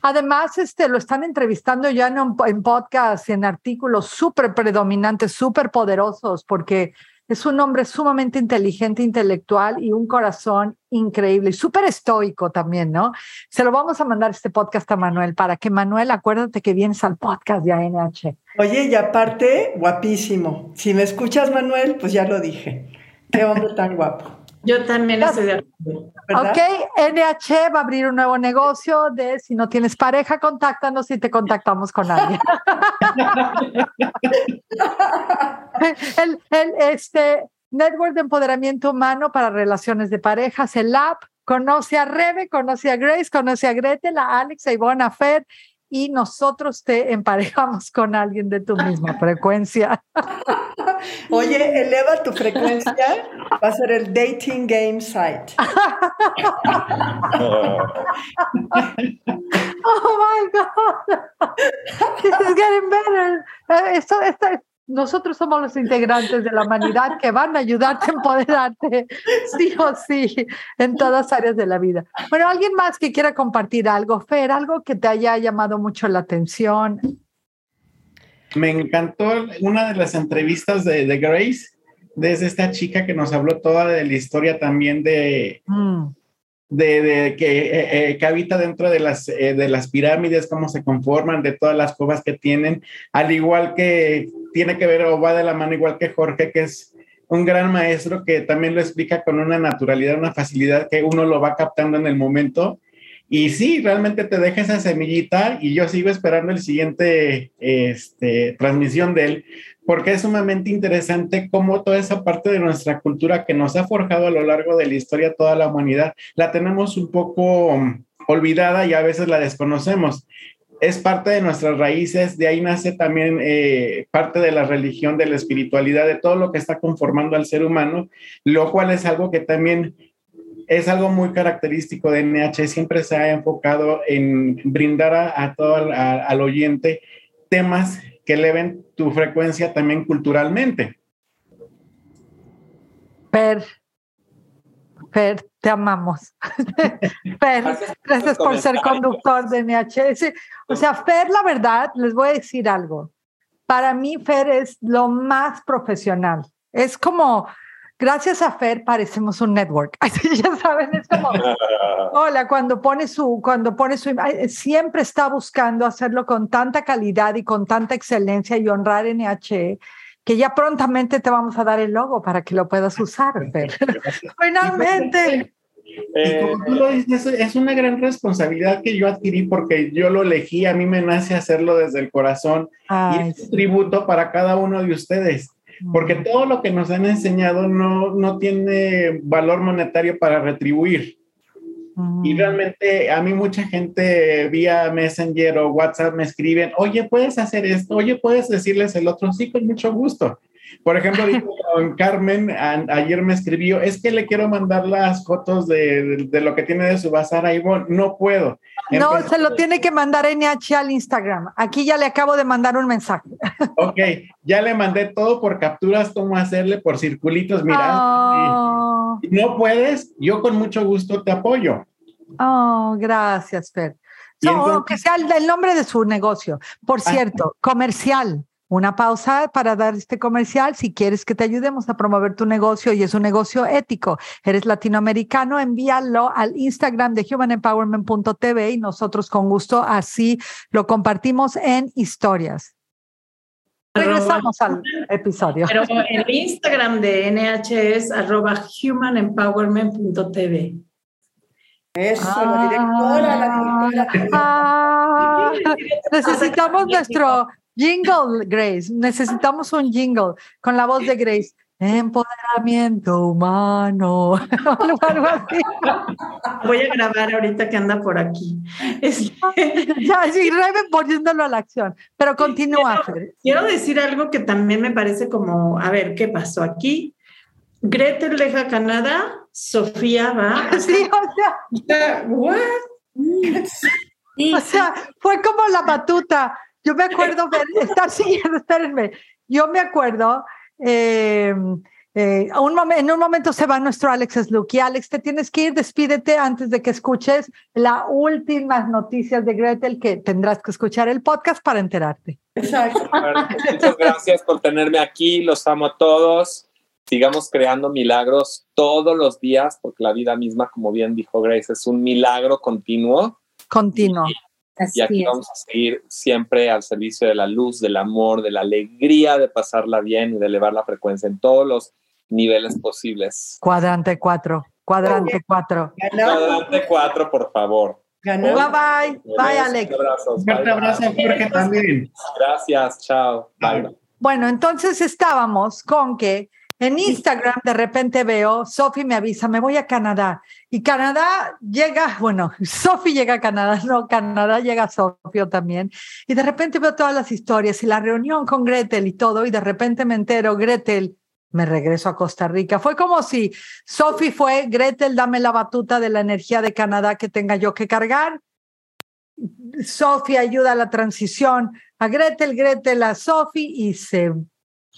[0.00, 6.44] Además, este, lo están entrevistando ya en, en podcast, en artículos súper predominantes, súper poderosos,
[6.44, 6.92] porque
[7.28, 13.12] es un hombre sumamente inteligente, intelectual y un corazón increíble y súper estoico también, ¿no?
[13.50, 17.02] Se lo vamos a mandar este podcast a Manuel para que Manuel, acuérdate que vienes
[17.02, 18.36] al podcast de ANH.
[18.58, 20.72] Oye, y aparte, guapísimo.
[20.74, 22.92] Si me escuchas, Manuel, pues ya lo dije.
[23.32, 24.43] Qué hombre tan guapo.
[24.64, 26.12] Yo también estoy de acuerdo.
[26.28, 26.58] Ok,
[26.96, 31.30] NH va a abrir un nuevo negocio de si no tienes pareja, contáctanos y te
[31.30, 32.40] contactamos con alguien.
[36.22, 41.22] el, el, este, Network de Empoderamiento Humano para Relaciones de Parejas, el app.
[41.44, 45.46] Conoce a Rebe, conoce a Grace, conoce a Gretel, a Alex, a Ivonne, a Fer,
[45.94, 50.02] y nosotros te emparejamos con alguien de tu misma frecuencia.
[51.30, 53.30] Oye, eleva tu frecuencia,
[53.62, 55.54] va a ser el dating game site.
[55.58, 55.68] oh
[60.18, 61.18] my God.
[62.22, 63.44] This is getting better.
[63.68, 64.48] Eh, esto, esto,
[64.86, 69.06] nosotros somos los integrantes de la humanidad que van a ayudarte a empoderarte,
[69.56, 70.34] sí o sí,
[70.78, 72.04] en todas áreas de la vida.
[72.30, 76.20] Bueno, alguien más que quiera compartir algo, Fer, algo que te haya llamado mucho la
[76.20, 77.00] atención.
[78.54, 81.68] Me encantó una de las entrevistas de, de Grace,
[82.14, 86.08] desde esta chica que nos habló toda de la historia también de, mm
[86.68, 90.82] de, que, eh, eh, que, habita dentro de las, eh, de las pirámides, cómo se
[90.82, 95.34] conforman, de todas las cuevas que tienen, al igual que tiene que ver o va
[95.34, 96.94] de la mano igual que Jorge, que es
[97.28, 101.40] un gran maestro que también lo explica con una naturalidad, una facilidad que uno lo
[101.40, 102.78] va captando en el momento.
[103.28, 109.12] Y sí, realmente te deja esa semillita y yo sigo esperando el siguiente este, transmisión
[109.14, 109.44] de él,
[109.84, 114.28] porque es sumamente interesante cómo toda esa parte de nuestra cultura que nos ha forjado
[114.28, 117.76] a lo largo de la historia toda la humanidad, la tenemos un poco
[118.28, 120.26] olvidada y a veces la desconocemos.
[120.80, 125.26] Es parte de nuestras raíces, de ahí nace también eh, parte de la religión, de
[125.26, 128.08] la espiritualidad, de todo lo que está conformando al ser humano,
[128.44, 129.94] lo cual es algo que también
[130.66, 136.40] es algo muy característico de NH, siempre se ha enfocado en brindar a, todo al
[136.40, 137.02] oyente
[137.48, 140.98] temas que eleven tu frecuencia también culturalmente.
[143.30, 143.62] Per,
[145.14, 146.34] Per, te amamos.
[147.38, 147.64] Per,
[148.02, 150.32] gracias, por ser conductor de NHS.
[150.66, 153.12] O sea, Fer, la verdad, les voy a decir algo.
[153.64, 156.42] Para mí, Fer es lo más profesional.
[156.72, 157.46] Es como,
[157.96, 159.96] gracias a Fer parecemos un network.
[160.34, 161.30] ya saben, es como,
[162.12, 164.16] hola, cuando pone su, cuando pone su,
[164.48, 169.78] siempre está buscando hacerlo con tanta calidad y con tanta excelencia y honrar NHE
[170.24, 173.72] que ya prontamente te vamos a dar el logo para que lo puedas usar, Fer.
[174.40, 175.52] Finalmente.
[175.86, 180.22] Y como tú lo dices, es una gran responsabilidad que yo adquirí porque yo lo
[180.22, 184.56] elegí, a mí me nace hacerlo desde el corazón y es un tributo para cada
[184.56, 185.54] uno de ustedes
[185.92, 191.18] porque todo lo que nos han enseñado no, no tiene valor monetario para retribuir.
[192.24, 197.64] Y realmente a mí mucha gente vía Messenger o WhatsApp me escriben, oye, puedes hacer
[197.66, 200.38] esto, oye, puedes decirles el otro, sí, con mucho gusto.
[200.82, 201.24] Por ejemplo,
[201.96, 206.62] Carmen ayer me escribió, es que le quiero mandar las fotos de, de, lo que
[206.62, 208.58] tiene de su bazar a Ivonne, no puedo.
[208.90, 211.52] No, se lo tiene que mandar NH al Instagram.
[211.56, 213.28] Aquí ya le acabo de mandar un mensaje.
[213.76, 213.98] Ok,
[214.42, 217.98] ya le mandé todo por capturas, cómo hacerle por circulitos, mira.
[217.98, 218.83] Oh.
[219.20, 221.84] Si no puedes, yo con mucho gusto te apoyo.
[222.38, 223.96] Oh, gracias, Fer.
[224.42, 226.58] No, que sea el, nombre de su negocio.
[226.84, 227.10] Por ah.
[227.10, 230.74] cierto, comercial una pausa para dar este comercial.
[230.74, 234.66] Si quieres que te ayudemos a promover tu negocio y es un negocio ético, eres
[234.66, 240.38] latinoamericano, envíalo al Instagram de humanempowerment.tv y nosotros con gusto así
[240.70, 242.74] lo compartimos en historias.
[243.94, 245.66] Regresamos al episodio.
[245.68, 250.74] Pero el Instagram de NH es arroba humanempowerment.tv.
[251.94, 254.28] Eso, la directora, la directora.
[254.32, 255.52] Ah,
[256.10, 258.92] necesitamos nuestro Jingle, Grace.
[258.92, 261.52] Necesitamos un jingle con la voz de Grace.
[261.84, 264.40] Empoderamiento humano.
[266.64, 268.58] Voy a grabar ahorita que anda por aquí.
[269.02, 270.50] ya, sí,
[270.90, 271.94] poniéndolo a la acción.
[272.16, 273.02] Pero continúa.
[273.04, 277.14] Quiero, quiero decir algo que también me parece como, a ver, ¿qué pasó aquí?
[277.82, 280.70] Gretel deja Canadá, Sofía va.
[280.80, 282.24] Sí, o sea.
[282.28, 282.56] ¿What?
[284.54, 286.58] O sea, fue como la batuta.
[286.82, 289.12] Yo me acuerdo estar siguiendo, espérenme,
[289.46, 290.46] yo me acuerdo,
[290.84, 291.54] eh,
[292.16, 294.78] eh, un en un momento se va nuestro Alex Sluki.
[294.78, 299.98] Alex, te tienes que ir, despídete antes de que escuches las últimas noticias de Gretel,
[299.98, 302.38] que tendrás que escuchar el podcast para enterarte.
[302.54, 303.10] Exacto.
[303.72, 306.68] Muchas gracias por tenerme aquí, los amo a todos.
[307.06, 311.86] Sigamos creando milagros todos los días, porque la vida misma, como bien dijo Grace, es
[311.86, 313.40] un milagro continuo.
[313.68, 314.26] Continuo
[314.94, 318.62] y aquí vamos a seguir siempre al servicio de la luz, del amor, de la
[318.62, 321.92] alegría de pasarla bien y de elevar la frecuencia en todos los
[322.28, 323.58] niveles posibles.
[323.60, 325.94] Cuadrante 4, cuadrante 4.
[326.10, 328.02] Cuadrante 4, por favor.
[328.22, 328.54] Ganó.
[328.54, 329.20] Bye bye.
[329.36, 329.94] Bye, Alex.
[330.26, 332.12] Un fuerte abrazo, Jorge, también.
[332.38, 333.52] Gracias, chao.
[333.60, 333.94] Bye.
[334.18, 339.76] Bueno, entonces estábamos con que en Instagram de repente veo, Sofi me avisa, me voy
[339.76, 340.42] a Canadá.
[340.70, 345.90] Y Canadá llega, bueno, Sofi llega a Canadá, no, Canadá llega a Sofio también.
[346.26, 349.50] Y de repente veo todas las historias y la reunión con Gretel y todo, y
[349.50, 351.16] de repente me entero, Gretel,
[351.50, 352.80] me regreso a Costa Rica.
[352.80, 353.52] Fue como si
[353.86, 357.86] Sofi fue, Gretel, dame la batuta de la energía de Canadá que tenga yo que
[357.86, 358.40] cargar.
[359.84, 364.32] Sofi ayuda a la transición a Gretel, Gretel a Sofi y se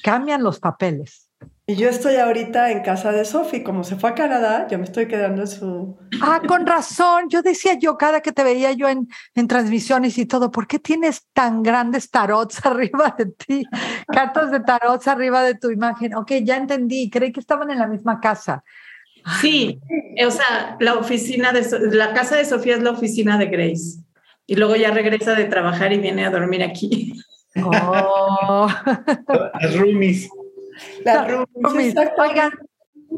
[0.03, 1.26] cambian los papeles.
[1.69, 4.85] Y yo estoy ahorita en casa de Sofi, como se fue a Canadá, yo me
[4.85, 5.99] estoy quedando en su...
[6.23, 7.29] Ah, con razón.
[7.29, 10.79] Yo decía yo, cada que te veía yo en, en transmisiones y todo, ¿por qué
[10.79, 13.65] tienes tan grandes tarots arriba de ti?
[14.07, 16.15] Cartas de tarots arriba de tu imagen.
[16.15, 18.63] Ok, ya entendí, creí que estaban en la misma casa.
[19.41, 19.81] Sí,
[20.25, 24.05] o sea, la oficina de, la casa de Sofía es la oficina de Grace.
[24.47, 27.13] Y luego ya regresa de trabajar y viene a dormir aquí.
[27.57, 28.69] Oh.
[29.61, 30.29] Las roomies.
[32.19, 32.53] Oigan,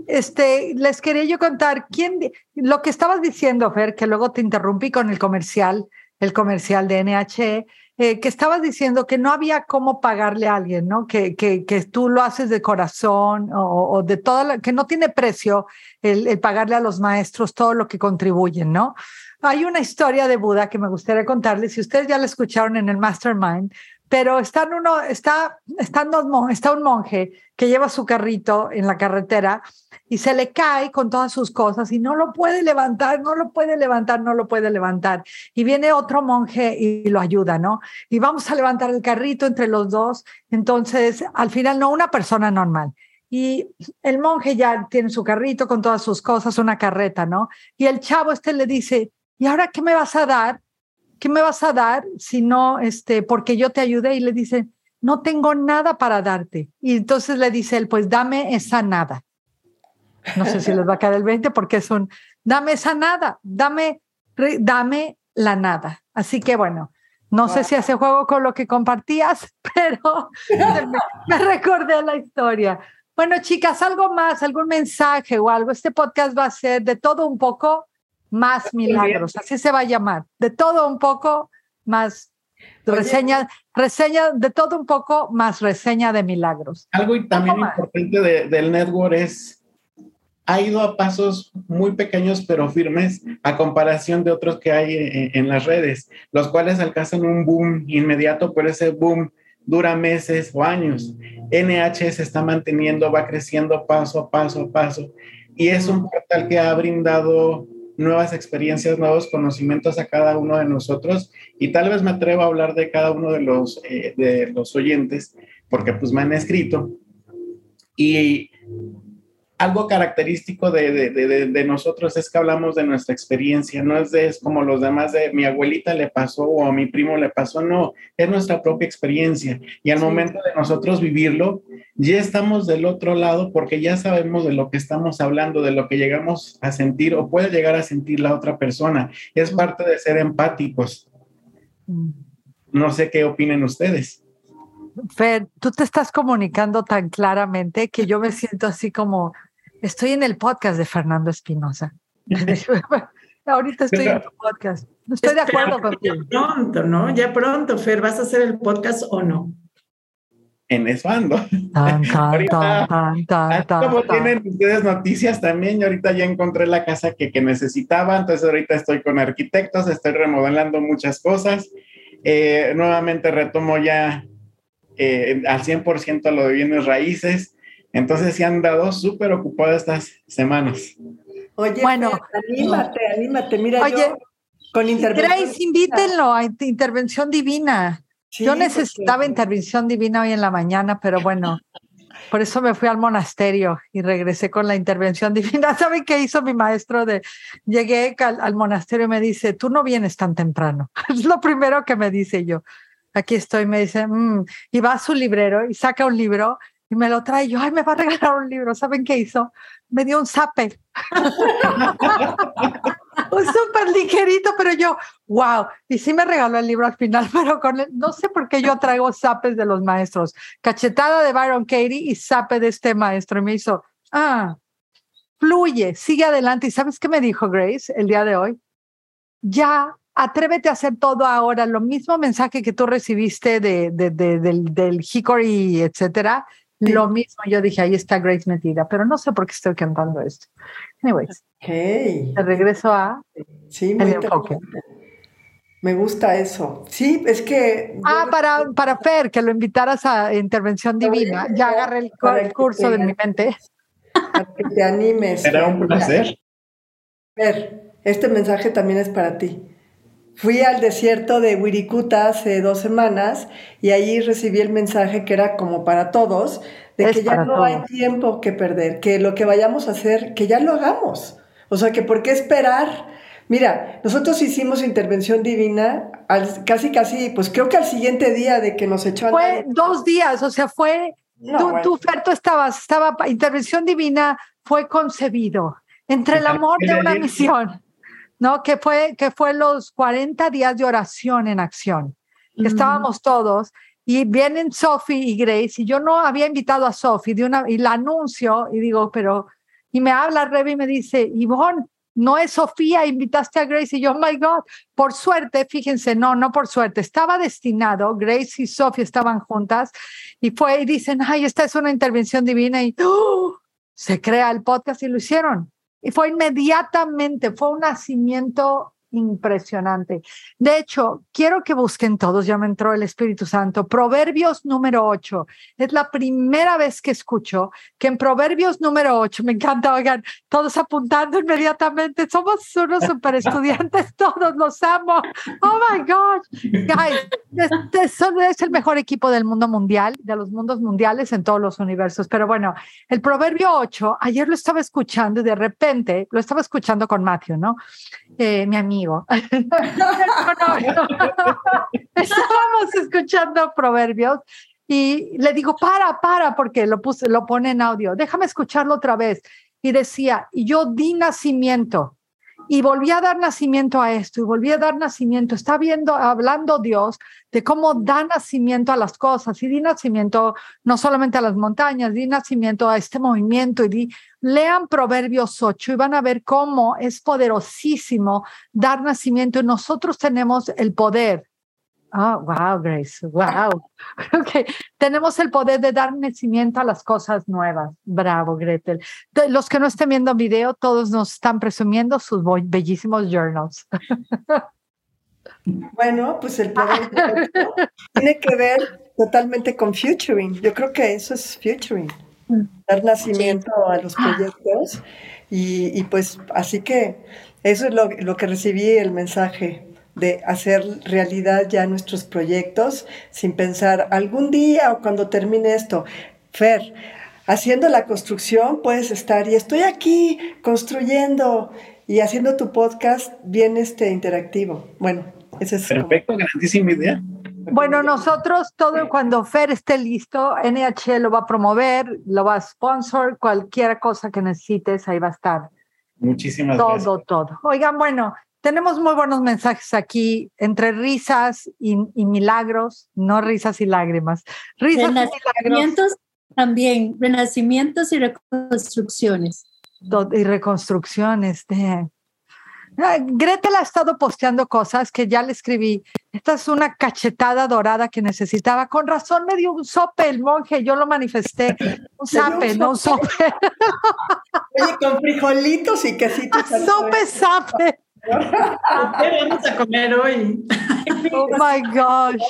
[0.06, 2.18] este, les quería yo contar quién,
[2.54, 5.86] lo que estabas diciendo, Fer, que luego te interrumpí con el comercial,
[6.20, 7.66] el comercial de NH,
[8.00, 11.08] eh, que estabas diciendo que no había cómo pagarle a alguien, ¿no?
[11.08, 15.66] Que, que, que tú lo haces de corazón o, de todo, que no tiene precio
[16.00, 18.94] el, el, pagarle a los maestros todo lo que contribuyen, ¿no?
[19.40, 22.88] Hay una historia de Buda que me gustaría contarles, si ustedes ya la escucharon en
[22.88, 23.72] el Mastermind,
[24.08, 26.08] pero está, uno, está, está,
[26.50, 29.62] está un monje que lleva su carrito en la carretera
[30.08, 33.50] y se le cae con todas sus cosas y no lo puede levantar, no lo
[33.50, 35.24] puede levantar, no lo puede levantar.
[35.54, 37.80] Y viene otro monje y lo ayuda, ¿no?
[38.08, 40.24] Y vamos a levantar el carrito entre los dos.
[40.50, 42.92] Entonces, al final, no una persona normal.
[43.30, 43.68] Y
[44.02, 47.48] el monje ya tiene su carrito con todas sus cosas, una carreta, ¿no?
[47.76, 50.60] Y el chavo este le dice, ¿y ahora qué me vas a dar?
[51.18, 54.14] ¿Qué me vas a dar si no, este, porque yo te ayudé?
[54.14, 54.68] Y le dice,
[55.00, 56.70] no tengo nada para darte.
[56.80, 59.24] Y entonces le dice él, pues dame esa nada.
[60.36, 62.10] No sé si les va a caer el 20 porque es un,
[62.44, 64.02] dame esa nada, dame,
[64.60, 66.02] dame la nada.
[66.12, 66.92] Así que bueno,
[67.30, 70.86] no sé si hace juego con lo que compartías, pero me,
[71.26, 72.78] me recordé la historia.
[73.16, 75.70] Bueno, chicas, algo más, algún mensaje o algo.
[75.70, 77.87] Este podcast va a ser de todo un poco
[78.30, 81.50] más milagros, así se va a llamar, de todo un poco
[81.84, 82.32] más
[82.84, 86.88] reseña, reseña de todo un poco más reseña de milagros.
[86.92, 89.64] Algo también importante del network es,
[90.46, 95.30] ha ido a pasos muy pequeños pero firmes a comparación de otros que hay en,
[95.34, 99.30] en las redes, los cuales alcanzan un boom inmediato, pero ese boom
[99.66, 101.14] dura meses o años.
[101.50, 105.12] NH se está manteniendo, va creciendo paso a paso a paso
[105.54, 107.66] y es un portal que ha brindado
[107.98, 111.30] nuevas experiencias, nuevos conocimientos a cada uno de nosotros.
[111.58, 114.74] Y tal vez me atrevo a hablar de cada uno de los, eh, de los
[114.74, 115.36] oyentes
[115.68, 116.90] porque pues me han escrito.
[117.96, 118.50] Y
[119.58, 124.26] algo característico de, de, de, nosotros es que hablamos de nuestra experiencia, no es, de,
[124.26, 127.60] es como los demás de mi abuelita le pasó o a mi primo le pasó,
[127.60, 129.60] no, es nuestra propia experiencia.
[129.82, 131.62] Y al momento de nosotros vivirlo,
[131.96, 135.88] ya estamos del otro lado porque ya sabemos de lo que estamos hablando, de lo
[135.88, 139.10] que llegamos a sentir o puede llegar a sentir la otra persona.
[139.34, 141.10] Es parte de ser empáticos.
[141.86, 142.10] Mm.
[142.70, 144.22] No sé qué opinen ustedes.
[145.10, 149.32] Fer, tú te estás comunicando tan claramente que yo me siento así como
[149.80, 151.94] Estoy en el podcast de Fernando Espinosa.
[153.46, 154.88] Ahorita estoy en tu podcast.
[155.12, 156.16] Estoy de acuerdo contigo.
[156.16, 157.14] Ya pronto, ¿no?
[157.14, 159.52] Ya pronto, Fer, ¿vas a hacer el podcast o no?
[160.68, 161.36] En eso ando.
[161.72, 162.04] Tan,
[163.68, 168.44] como tienen ustedes noticias también, yo ahorita ya encontré la casa que, que, necesitaba, entonces
[168.44, 171.70] ahorita estoy con arquitectos, estoy remodelando muchas cosas.
[172.24, 174.24] Eh, nuevamente retomo ya
[174.96, 177.54] eh, al 100% lo de bienes raíces.
[177.92, 180.94] Entonces se han dado súper ocupadas estas semanas.
[181.54, 182.10] Oye, bueno,
[182.48, 183.58] anímate, anímate.
[183.58, 184.16] Mira, yo
[184.72, 185.38] con intervención.
[185.38, 188.04] Grace, invítenlo a intervención divina.
[188.30, 191.58] yo necesitaba intervención divina hoy en la mañana, pero bueno,
[192.30, 195.74] por eso me fui al monasterio y regresé con la intervención divina.
[195.76, 197.06] ¿Saben qué hizo mi maestro?
[197.06, 197.22] De
[197.64, 200.90] llegué al, monasterio y me dice, tú no vienes tan temprano.
[201.08, 202.62] Es lo primero que me dice yo.
[203.14, 206.58] Aquí estoy, me dice, mm", y va a su librero y saca un libro
[206.90, 207.48] y me lo trae.
[207.48, 208.74] Yo, ay, me va a regalar un libro.
[208.74, 209.52] ¿Saben qué hizo?
[209.90, 210.78] Me dio un zape.
[213.30, 215.66] un súper ligerito, pero yo, wow.
[215.88, 218.78] Y sí me regaló el libro al final, pero con no sé por qué yo
[218.78, 220.34] traigo zapes de los maestros.
[220.60, 223.40] Cachetada de Byron Katie y zape de este maestro.
[223.40, 224.56] Y me hizo ah,
[225.38, 226.68] fluye, sigue adelante.
[226.68, 228.58] ¿Y sabes qué me dijo Grace el día de hoy?
[229.42, 231.66] Ya, atrévete a hacer todo ahora.
[231.66, 236.46] Lo mismo mensaje que tú recibiste de, del, del Hickory, etcétera.
[236.80, 240.20] Lo mismo, yo dije, ahí está Grace metida, pero no sé por qué estoy cantando
[240.20, 240.46] esto.
[241.02, 242.32] Anyways, okay.
[242.34, 243.20] te regreso a
[243.68, 244.56] sí, muy enfoque.
[245.80, 246.84] Me gusta eso.
[246.88, 248.00] Sí, es que...
[248.04, 251.46] Ah, para, para Fer, que lo invitaras a Intervención Divina.
[251.54, 253.56] Ya agarré el, curso de mi mente.
[254.12, 255.42] Para que te animes.
[255.42, 256.36] Será un placer.
[257.36, 259.68] Fer, este mensaje también es para ti.
[260.38, 263.48] Fui al desierto de Wirikuta hace dos semanas
[263.80, 266.60] y allí recibí el mensaje que era como para todos,
[266.96, 270.46] de que ya no hay tiempo que perder, que lo que vayamos a hacer, que
[270.46, 271.38] ya lo hagamos.
[271.70, 273.08] O sea, que por qué esperar.
[273.48, 278.76] Mira, nosotros hicimos intervención divina al, casi, casi, pues creo que al siguiente día de
[278.76, 281.16] que nos echó Fue dos días, o sea, fue,
[281.58, 287.82] tú, tú, estabas, estaba, intervención divina fue concebido entre el amor de una misión
[288.38, 288.62] ¿no?
[288.62, 292.16] Que fue, que fue los 40 días de oración en acción.
[292.54, 293.72] Estábamos todos
[294.04, 297.78] y vienen Sophie y Grace y yo no había invitado a Sophie de una, y
[297.78, 299.46] la anuncio y digo, pero,
[299.92, 301.84] y me habla Rebe y me dice, Ivonne,
[302.14, 304.64] no es Sofía, invitaste a Grace y yo, oh my God,
[304.94, 309.92] por suerte, fíjense, no, no por suerte, estaba destinado, Grace y Sofía estaban juntas
[310.40, 313.58] y fue y dicen, ay, esta es una intervención divina y ¡oh!
[313.94, 315.70] se crea el podcast y lo hicieron.
[316.00, 320.22] Y fue inmediatamente, fue un nacimiento impresionante.
[320.58, 325.46] De hecho, quiero que busquen todos, ya me entró el Espíritu Santo, Proverbios número 8.
[325.78, 330.76] Es la primera vez que escucho que en Proverbios número 8, me encanta, oigan, todos
[330.76, 335.22] apuntando inmediatamente, somos unos super estudiantes, todos los amo.
[335.62, 340.80] Oh my gosh, guys, este es el mejor equipo del mundo mundial, de los mundos
[340.80, 342.28] mundiales en todos los universos.
[342.28, 342.74] Pero bueno,
[343.08, 347.56] el Proverbio 8, ayer lo estaba escuchando y de repente lo estaba escuchando con Matthew,
[347.56, 347.76] ¿no?
[348.36, 348.97] Eh, mi amigo
[352.14, 354.40] Estábamos escuchando proverbios
[354.86, 359.16] y le digo, para, para, porque lo, puse, lo pone en audio, déjame escucharlo otra
[359.16, 359.42] vez.
[359.80, 362.17] Y decía, yo di nacimiento
[362.68, 365.54] y volví a dar nacimiento a esto y volví a dar nacimiento.
[365.54, 367.18] Está viendo, hablando Dios
[367.50, 370.54] de cómo da nacimiento a las cosas y di nacimiento
[370.84, 374.08] no solamente a las montañas, di nacimiento a este movimiento y di,
[374.40, 380.68] lean Proverbios 8 y van a ver cómo es poderosísimo dar nacimiento y nosotros tenemos
[380.68, 381.48] el poder
[382.12, 383.70] Oh, wow, Grace, wow.
[384.32, 384.64] Okay.
[384.98, 387.90] Tenemos el poder de dar nacimiento a las cosas nuevas.
[388.04, 389.00] Bravo, Gretel.
[389.48, 393.86] Los que no estén viendo video, todos nos están presumiendo sus bellísimos journals.
[395.64, 397.10] Bueno, pues el poder
[398.12, 400.54] tiene que ver totalmente con futuring.
[400.60, 402.10] Yo creo que eso es futuring,
[402.86, 405.02] dar nacimiento a los proyectos.
[405.50, 407.24] Y, y, pues así que
[407.62, 409.87] eso es lo, lo que recibí el mensaje
[410.18, 416.04] de hacer realidad ya nuestros proyectos sin pensar algún día o cuando termine esto.
[416.52, 416.94] Fer,
[417.46, 421.72] haciendo la construcción puedes estar y estoy aquí construyendo
[422.06, 424.88] y haciendo tu podcast bien este interactivo.
[424.98, 425.24] Bueno,
[425.60, 427.20] ese es perfecto, grandísima idea.
[427.70, 432.60] Bueno, nosotros todo cuando Fer esté listo, NH lo va a promover, lo va a
[432.60, 435.70] sponsor, cualquier cosa que necesites, ahí va a estar.
[436.18, 437.04] Muchísimas todo, gracias.
[437.04, 437.60] Todo, todo.
[437.62, 444.42] Oigan, bueno, tenemos muy buenos mensajes aquí, entre risas y, milagros, no risas y lágrimas.
[444.78, 446.16] Risas renacimientos
[446.54, 449.64] también, renacimientos y reconstrucciones.
[450.32, 451.66] Y reconstrucciones.
[451.66, 452.08] De...
[452.96, 456.02] Gretel ha estado posteando cosas que ya le escribí.
[456.32, 458.88] Esta es una cachetada dorada que necesitaba.
[458.88, 461.76] Con razón me dio un sope el monje, yo lo manifesté.
[462.18, 463.28] Un sape, no un sope.
[464.82, 466.64] Oye, con frijolitos y quesitos.
[466.84, 468.00] Sope, sape.
[468.22, 470.66] ¿Qué vamos a comer hoy?
[471.32, 472.42] Oh my gosh.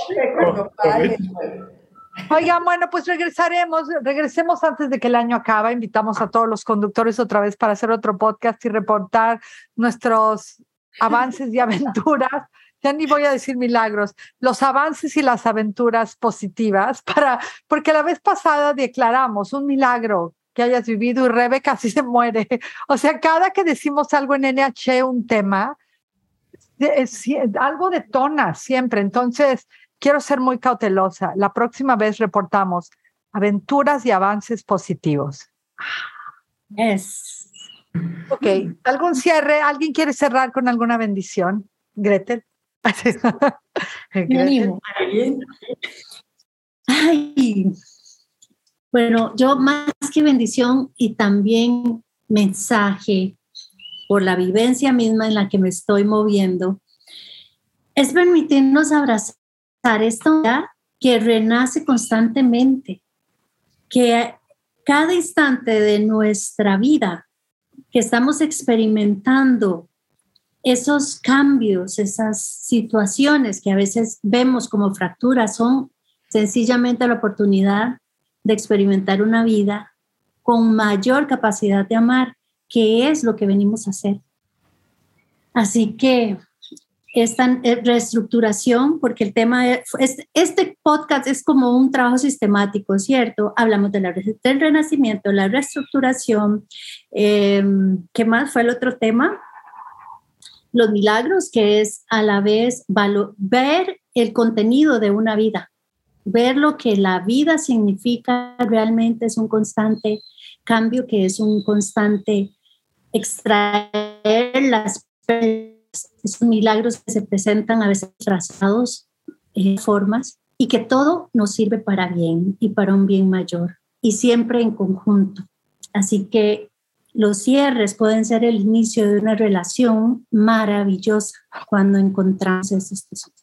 [2.30, 5.72] Oigan, bueno, pues regresaremos, regresemos antes de que el año acabe.
[5.72, 9.40] Invitamos a todos los conductores otra vez para hacer otro podcast y reportar
[9.76, 10.62] nuestros
[11.00, 12.48] avances y aventuras.
[12.82, 18.02] Ya ni voy a decir milagros, los avances y las aventuras positivas, para, porque la
[18.02, 22.48] vez pasada declaramos un milagro que hayas vivido y Rebe casi se muere.
[22.88, 25.78] O sea, cada que decimos algo en NH, un tema,
[26.80, 27.24] es,
[27.60, 29.00] algo detona siempre.
[29.00, 29.68] Entonces,
[30.00, 31.32] quiero ser muy cautelosa.
[31.36, 32.90] La próxima vez reportamos
[33.30, 35.48] aventuras y avances positivos.
[36.76, 37.52] Es.
[38.28, 38.46] Ok,
[38.82, 39.60] ¿algún cierre?
[39.60, 41.70] ¿Alguien quiere cerrar con alguna bendición?
[41.94, 42.44] Gretel.
[44.12, 44.74] Gretel.
[46.88, 47.72] Ay,
[48.90, 53.36] Bueno, yo más que bendición y también mensaje
[54.08, 56.80] por la vivencia misma en la que me estoy moviendo,
[57.94, 59.34] es permitirnos abrazar
[60.00, 60.42] esto
[60.98, 63.02] que renace constantemente,
[63.90, 64.34] que
[64.84, 67.28] cada instante de nuestra vida
[67.90, 69.88] que estamos experimentando
[70.62, 75.90] esos cambios, esas situaciones que a veces vemos como fracturas, son
[76.28, 77.98] sencillamente la oportunidad
[78.48, 79.92] de experimentar una vida
[80.42, 82.34] con mayor capacidad de amar,
[82.66, 84.22] que es lo que venimos a hacer.
[85.52, 86.38] Así que
[87.12, 93.52] esta eh, reestructuración, porque el tema es, este podcast es como un trabajo sistemático, ¿cierto?
[93.54, 96.66] Hablamos de la, del renacimiento, la reestructuración,
[97.10, 97.62] eh,
[98.14, 99.38] ¿qué más fue el otro tema?
[100.72, 102.86] Los milagros, que es a la vez
[103.36, 105.70] ver el contenido de una vida,
[106.30, 110.22] ver lo que la vida significa realmente es un constante
[110.64, 112.54] cambio, que es un constante
[113.12, 115.04] extraer las
[116.22, 119.08] esos milagros que se presentan a veces trazados
[119.54, 124.12] en formas y que todo nos sirve para bien y para un bien mayor y
[124.12, 125.42] siempre en conjunto.
[125.92, 126.70] Así que
[127.12, 133.37] los cierres pueden ser el inicio de una relación maravillosa cuando encontramos esos tesoros.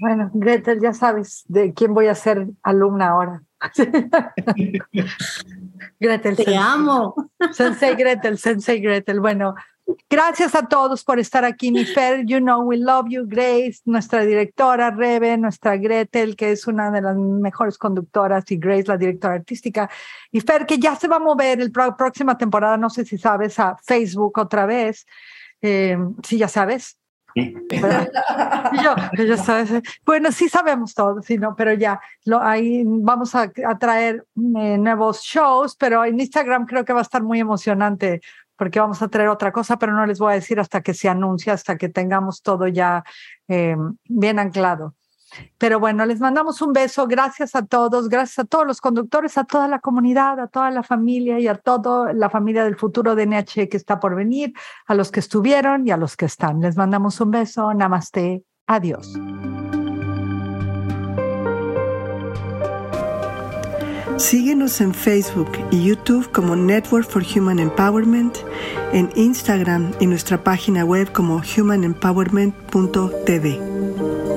[0.00, 3.42] Bueno, Gretel, ya sabes de quién voy a ser alumna ahora.
[6.00, 6.36] Gretel.
[6.36, 7.14] Te amo.
[7.52, 9.20] Sensei Gretel, Sensei Gretel.
[9.20, 9.54] Bueno,
[10.08, 14.24] Gracias a todos por estar aquí, mi Fer, you know we love you, Grace, nuestra
[14.24, 19.34] directora, Rebe, nuestra Gretel, que es una de las mejores conductoras, y Grace, la directora
[19.34, 19.90] artística,
[20.32, 23.58] y Fer, que ya se va a mover el próxima temporada, no sé si sabes,
[23.58, 25.06] a Facebook otra vez.
[25.60, 26.98] Eh, sí, ya sabes.
[27.34, 29.82] Yo, ya sabes.
[30.04, 35.20] Bueno, sí sabemos todo, sí, no, pero ya lo, ahí vamos a, traer eh, nuevos
[35.22, 38.20] shows, pero en Instagram creo que va a estar muy emocionante
[38.56, 41.08] porque vamos a traer otra cosa, pero no les voy a decir hasta que se
[41.08, 43.02] anuncie, hasta que tengamos todo ya
[43.48, 44.94] eh, bien anclado.
[45.58, 47.06] Pero bueno, les mandamos un beso.
[47.06, 50.82] Gracias a todos, gracias a todos los conductores, a toda la comunidad, a toda la
[50.82, 54.52] familia y a toda la familia del futuro de NH que está por venir,
[54.86, 56.60] a los que estuvieron y a los que están.
[56.60, 57.72] Les mandamos un beso.
[57.74, 58.44] Namaste.
[58.66, 59.12] Adiós.
[64.16, 68.36] Síguenos en Facebook y YouTube como Network for Human Empowerment,
[68.92, 74.33] en Instagram y nuestra página web como humanempowerment.tv.